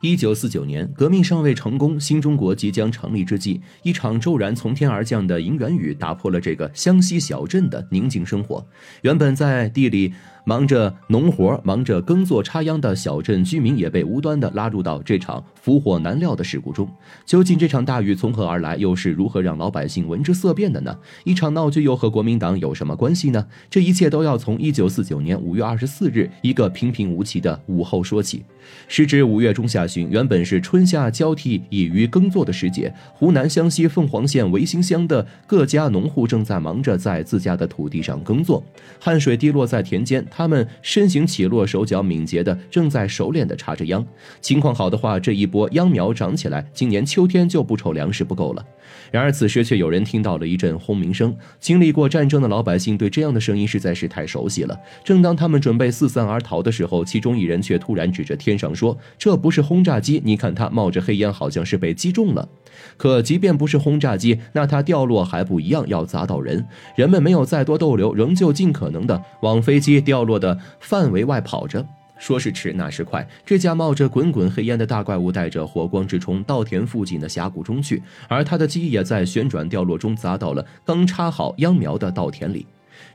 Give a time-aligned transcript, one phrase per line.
[0.00, 8.64] 一九四九年，革命尚未成功，新中国即将成立之际，一场骤然从天而降的银元雨打破了这个湘西小镇的宁静生活。
[9.02, 10.14] 原本在地里
[10.48, 16.88] 忙着农活、忙着耕作插秧的小镇居民，也被无端的拉入到这场福祸难料的事故中。
[17.26, 20.98] 究竟这场大雨从何而来，又是如何让老百姓闻之色变的呢？
[21.24, 23.46] 一场闹剧又和国民党有什么关系呢？
[23.68, 28.42] 这一切都要从一九四九年五月二十四日一个平平无奇的午后说起。
[28.86, 38.62] 时值五月中下旬，原本是春夏交替、以于耕作的时节，湖南湘西凤凰县维新乡的各家农户正在忙着在自家的土地上耕作，
[38.98, 44.06] 汗水滴落在田间，他们身形起落，手脚敏捷的正在熟练的插着秧。
[44.40, 48.64] 情况好的话，这一波秧苗长起来，今年秋天就不愁粮食不够了。
[49.10, 54.78] 然而此时却有人听到了一阵轰鸣声，经历过战争的老百姓对这样的声音实在是太熟悉了。
[55.02, 58.56] 正当他们准备四散而逃的时候，其中一人却突然指着天。
[58.56, 62.48] 上说这不是轰炸机，你看它冒着黑烟，好像是被击中了。
[62.96, 66.66] 可即便不是轰炸机，那它掉落还不一样，要砸到人。
[66.96, 71.84] 人们没有再多逗留，仍旧尽可能的往飞机掉落的范围外跑着。
[72.18, 73.24] 说是迟，那是快。
[73.46, 82.66] 这架冒着滚滚黑烟的大怪物，带着火光直冲稻田附近的峡谷中去，而它的机也在旋转掉落中砸到了刚插好秧苗的稻田里。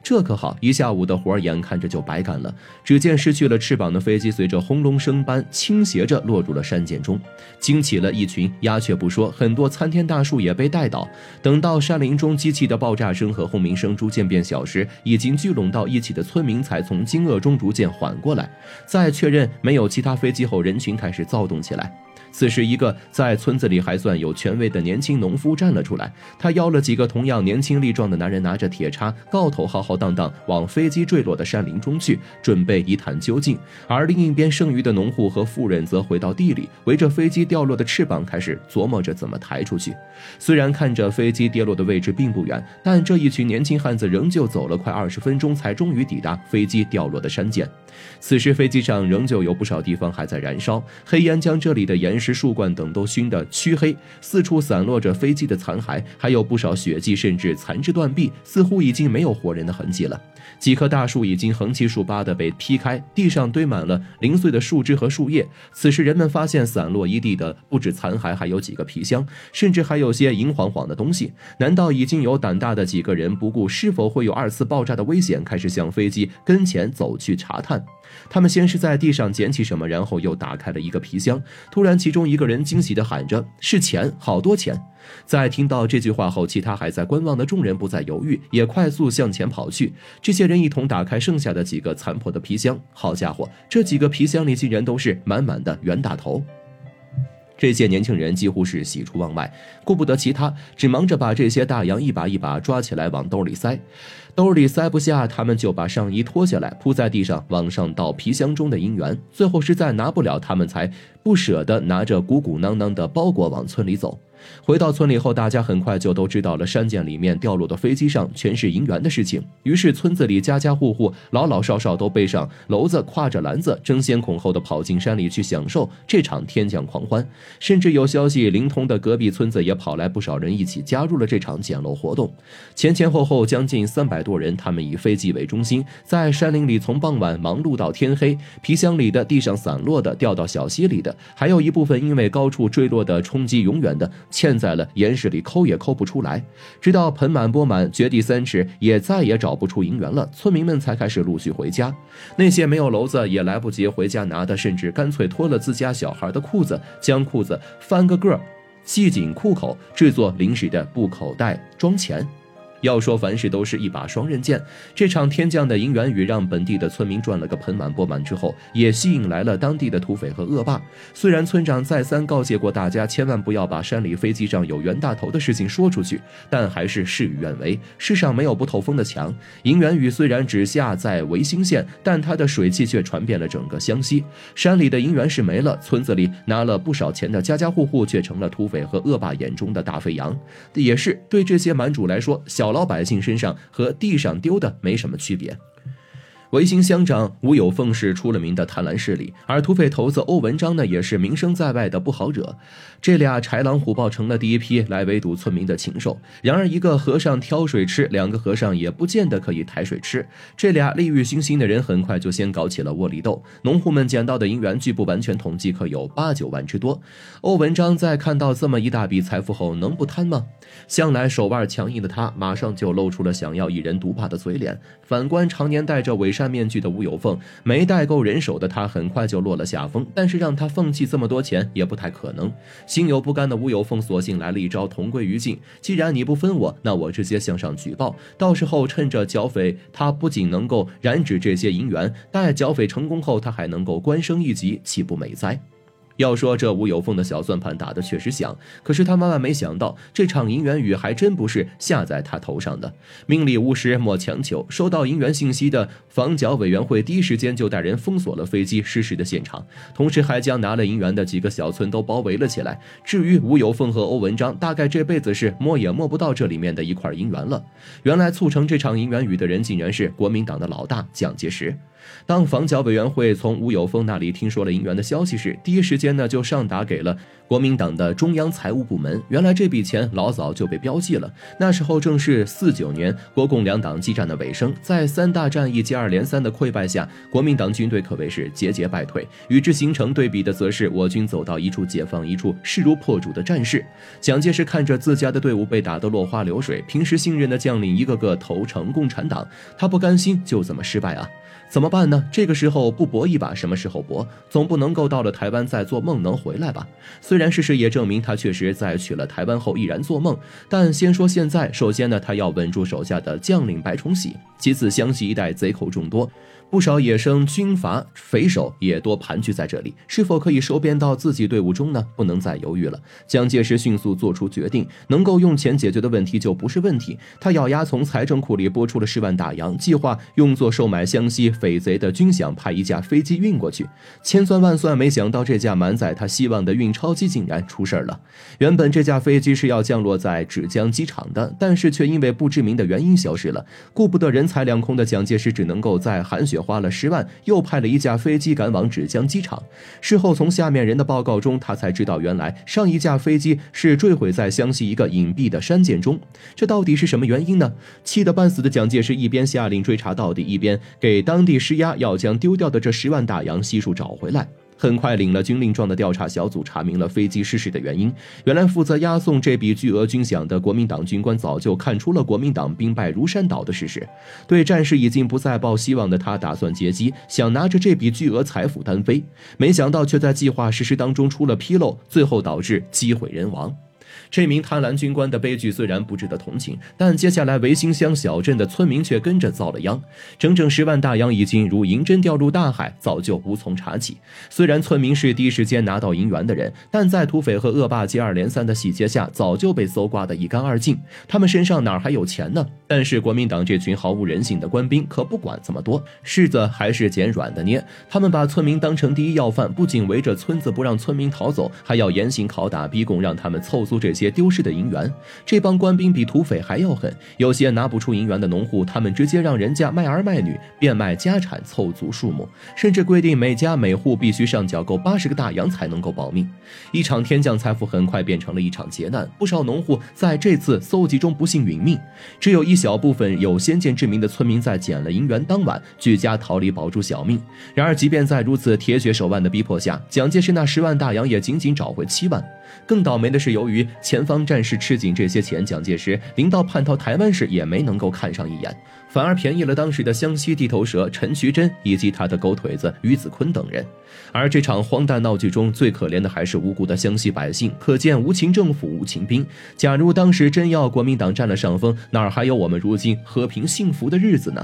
[0.04, 2.54] 这可好，一下午的活儿眼看着就白干了。
[2.84, 7.18] 只见失去了翅膀的飞机随着轰隆声般倾斜着落入了山涧中，
[7.58, 11.08] 惊起了一群鸦雀不说，很多参天大树也被带倒。
[11.42, 18.52] 等到山林中机器的爆炸声和轰鸣声逐渐变小时，已经聚拢到一起的村民才从惊愕中逐渐缓过来。
[18.86, 21.90] 在确认没有其他飞机后，人群开始躁动起来。
[22.32, 33.56] 此时，一个在村子里还算有权威的年轻农夫站了出来，他邀了几个同样年轻力壮的男人，拿着铁叉，镐头，浩浩浩荡荡往飞机坠落的山林中去，准备一探究竟。
[33.88, 39.94] 而另一边，剩余的农户和妇人则回到地里，围着飞机掉落的翅膀，开始琢磨着怎么抬出去。
[40.40, 47.70] 虽然看着飞机跌落的位置并不远，但这一群年轻汉子仍旧走了快二十分钟，才终于抵达飞机掉落的山涧。
[48.20, 60.20] 此时，飞机上仍旧有不少地方还在燃烧，黑烟将这里的岩石、树冠等都熏得黢黑，四处散落着飞机的残骸，还有不少血迹，甚至残肢断臂，似乎已经没有活人的痕痕迹了。
[60.60, 65.46] 几棵大树已经横七竖八地被劈开，地上堆满了零碎的树枝和树叶。
[65.74, 71.34] 此时，人们发现散落一地的不止残骸，还有几个皮箱，甚至还有些银晃晃的东西。
[71.60, 77.84] 难道已经有胆大的几个人不顾是否会有二次爆炸的危险，开始向飞机跟前走去查探？
[78.30, 81.42] 他们先是在地上捡起什么，然后又打开了一个皮箱。
[81.72, 84.80] 突然，其中一个人惊喜地喊着：“是钱，好多钱！”
[85.26, 89.94] 在听到这句话后，其他还在观望的众人不再犹豫，也快速向前跑去。
[90.22, 92.80] 这些人一同打开剩下的几个残破的皮箱。
[92.94, 96.44] 好家伙，这几个皮箱里竟然都是满满的袁大头！
[97.56, 99.52] 这些年轻人几乎是喜出望外，
[99.86, 103.80] 顾不得其他，只忙着把这些大洋一把一把抓起来往兜里塞。
[104.36, 109.18] 兜里塞不下，他们就把上衣脱下来铺在地上，往上倒皮箱中的银元。
[109.32, 110.92] 最后实在拿不了，他们才
[111.22, 114.20] 不舍得拿着鼓鼓囊囊的包裹往村里走。
[114.64, 119.44] 回到村里后，大家很快就都知道了山涧里面掉落的飞机上全是银元的事情。
[119.64, 127.28] 于是村子里家家户户、老老少少都背上篓子，挎着篮子，争先恐后的跑进山里去享受这场天降狂欢。
[127.60, 132.34] 甚至有消息灵通的隔壁村子也跑来不少人一起加入了这场捡漏活动。
[132.76, 138.38] 前前后后将近三百多人，他们以飞机为中心，在山林里从傍晚忙碌到天黑。
[138.62, 144.10] 皮箱里的、地上散落的、掉到小溪里的，还有一部分因为高处坠落的冲击永远的。
[144.34, 146.44] 嵌在了岩石里，抠也抠不出来。
[146.82, 150.28] 直到盆满钵满，掘地三尺，也再也找不出银元了。
[150.34, 151.96] 村民们才开始陆续回家。
[152.36, 158.40] 那些没有篓子也来不及回家拿的，甚至干脆脱了自家小孩的裤子，将裤子翻个个，
[158.84, 162.28] 系紧裤口，制作临时的布口袋装钱。
[162.84, 164.62] 要说凡事都是一把双刃剑，
[164.94, 170.82] 这场天降的银元雨让本地的村民赚了个盆满钵满之后，也吸引来了当地的土匪和恶霸。
[171.14, 176.20] 虽然村长再三告诫过大家，千万不要把山里飞机上有袁大头的事情说出去，
[176.50, 177.80] 但还是事与愿违。
[177.98, 184.26] 世上没有不透风的墙，银元雨虽然只下在维新县，但它的水汽却传遍了整个湘西。
[184.56, 190.38] 山里的银元是没了，村子里拿了不少钱的家家户户却成了土匪和恶霸眼中的大肥羊。
[190.74, 192.73] 也是对这些蛮主来说，小。
[192.74, 195.58] 老百姓身上和地上丢的没什么区别。
[196.54, 202.56] 维新乡长吴有凤是出了名的贪婪势力，而土匪头子欧文章呢，也是名声在外的不好惹。
[203.02, 206.16] 这俩豺狼虎豹成了第一批来围堵村民的禽兽。
[206.44, 210.24] 然而，一个和尚挑水吃，两个和尚也不见得可以抬水吃。
[210.56, 213.42] 这俩利欲熏心的人很快就先搞起了窝里斗。
[213.64, 217.02] 农户们捡到的银元，据不完全统计，可有八九万之多。
[217.42, 220.46] 欧文章在看到这么一大笔财富后，能不贪吗？
[220.88, 224.80] 向来手腕强硬的他，马上就露出了想要一人独霸的嘴脸。
[225.02, 230.06] 反观常年带着伪善戴面具的吴有凤，没带够人手的他，很快就落了下风。
[230.14, 232.52] 但是让他放弃这么多钱也不太可能。
[232.86, 235.58] 心有不甘的吴有凤，索性来了一招同归于尽。
[235.80, 238.14] 既然你不分我，那我直接向上举报。
[238.38, 245.58] 到时候趁着剿匪，他不仅能够染指这些银元，待剿匪成功后，他还能够官升一级，岂不美哉？
[246.18, 252.94] 要说这吴有凤的小算盘打得确实响，可是他万万没想到，这场银元雨还真不是下在他头上的。
[253.26, 262.80] 命里无时莫强求，收到银元信息的防剿委员会第一时间就带人封锁了飞机失事的现场，同时还将拿了银元的几个小村都包围了起来。
[263.04, 267.64] 至于吴有凤和欧文章，大概这辈子是摸也摸不到这里面的一块银元了。
[268.04, 271.76] 原来促成这场银元雨的人，竟然是国民党的老大蒋介石。
[272.26, 277.18] 当防剿委员会从吴有凤那里听说了银元的消息时，第一时间间呢就上达给了
[277.48, 279.22] 国民党的中央财务部门。
[279.30, 281.32] 原来这笔钱老早就被标记了。
[281.58, 289.26] 那时候正是四九年国共两党激战的尾声，在三大战役接二连三的溃败下，国民党军队可谓是节节败退。
[289.48, 293.86] 与之形成对比的，则是我军走到一处解放一处，势如破竹的战事。
[294.20, 299.48] 蒋介石看着自家的队伍被打得落花流水，平时信任的将领一个个投诚共产党，
[299.78, 301.30] 他不甘心就这么失败啊！
[301.70, 302.24] 怎么办呢？
[302.32, 304.28] 这个时候不搏一把，什么时候搏？
[304.48, 306.88] 总不能够到了台湾再做做梦能回来吧？
[307.22, 310.36] 虽然事实也证明他确实在去了台湾后依然做梦，
[310.68, 316.28] 但先说现在，首先呢，他要稳住手下的将领白崇禧，其次湘西一带贼口众多。
[316.72, 322.04] 不少野生军阀匪首也多盘踞在这里，是否可以收编到自己队伍中呢？
[322.16, 323.00] 不能再犹豫了。
[323.28, 327.16] 蒋介石迅速做出决定，能够用钱解决的问题就不是问题。
[327.40, 333.86] 他咬牙从财政库里拨出了十万大洋，计划用作售买湘西匪贼的军饷，派一架飞机运过去。
[334.24, 338.18] 千算万算，没想到这架满载他希望的运钞机竟然出事了。
[338.60, 343.66] 原本这架飞机是要降落在芷江机场的，但是却因为不知名的原因消失了。
[343.94, 346.54] 顾不得人财两空的蒋介石，只能够在韩雪。
[346.64, 349.62] 花了十万，又派了一架飞机赶往芷江机场。
[350.00, 356.18] 事后从下面人的报告中，他才知道，原来上一架飞机是坠毁在湘西一个隐蔽的山涧中。
[356.56, 357.74] 这到底是什么原因呢？
[358.06, 364.48] 气得半死的蒋介石一边下令追查到底，一边给当地施压，要将丢掉的这十万大洋悉数找回来。
[364.84, 368.14] 很快领了军令状的调查小组查明了飞机失事的原因。
[368.44, 374.06] 原来负责押送这笔巨额军饷的国民党军官早就看出了国民党兵败如山倒的事实，
[374.46, 379.24] 对战事已经不再抱希望的他打算劫机，想拿着这笔巨额财富单飞。
[379.56, 383.74] 没想到却在计划实施当中出了纰漏，最后导致机毁人亡。
[384.34, 390.02] 这名贪婪军官的悲剧虽然不值得同情，但接下来维新乡小镇的村民却跟着遭了殃。
[390.40, 394.18] 整整十万大洋已经如银针掉入大海，早就无从查起。
[394.50, 401.00] 虽然村民是第一时间拿到银元的人，但在土匪和恶霸接二连三的洗劫下，早就被搜刮得一干二净。
[401.28, 402.66] 他们身上哪还有钱呢？
[402.88, 407.86] 但是国民党这群毫无人性的官兵可不管这么多，柿子还是捡软的捏。
[408.10, 414.23] 他们把村民当成第一要犯，不仅围着村子不让村民逃走，还要严刑拷打、逼供，让他们凑足这些。
[414.32, 415.12] 丢失的银元，
[415.46, 417.14] 这帮官兵比土匪还要狠。
[417.38, 426.50] 有些拿不出银元的农户，他们直接让人家卖儿卖女，变卖家产凑足数目，甚至规定每家每户必须上缴够八十个大洋才能够保命。
[426.92, 432.00] 一场天降财富很快变成了一场劫难，不少农户在这次搜集中不幸殒命。
[432.40, 437.42] 只有一小部分有先见之明的村民在捡了银元当晚举家逃离，保住小命。
[437.74, 442.44] 然而，即便在如此铁血手腕的逼迫下，蒋介石那十万大洋也仅仅找回七万。
[442.88, 448.72] 更倒霉的是，由于前方战事吃紧，这些钱蒋介石临到叛逃台湾时也没能够看上一眼，
[449.10, 453.84] 反而便宜了当时的湘西地头蛇陈渠珍以及他的狗腿子于子坤等人。
[454.32, 459.44] 而这场荒诞闹剧中最可怜的还是无辜的湘西百姓，可见无情政府无情兵。
[459.76, 464.64] 假如当时真要国民党占了上风，哪还有我们如今和平幸福的日子呢？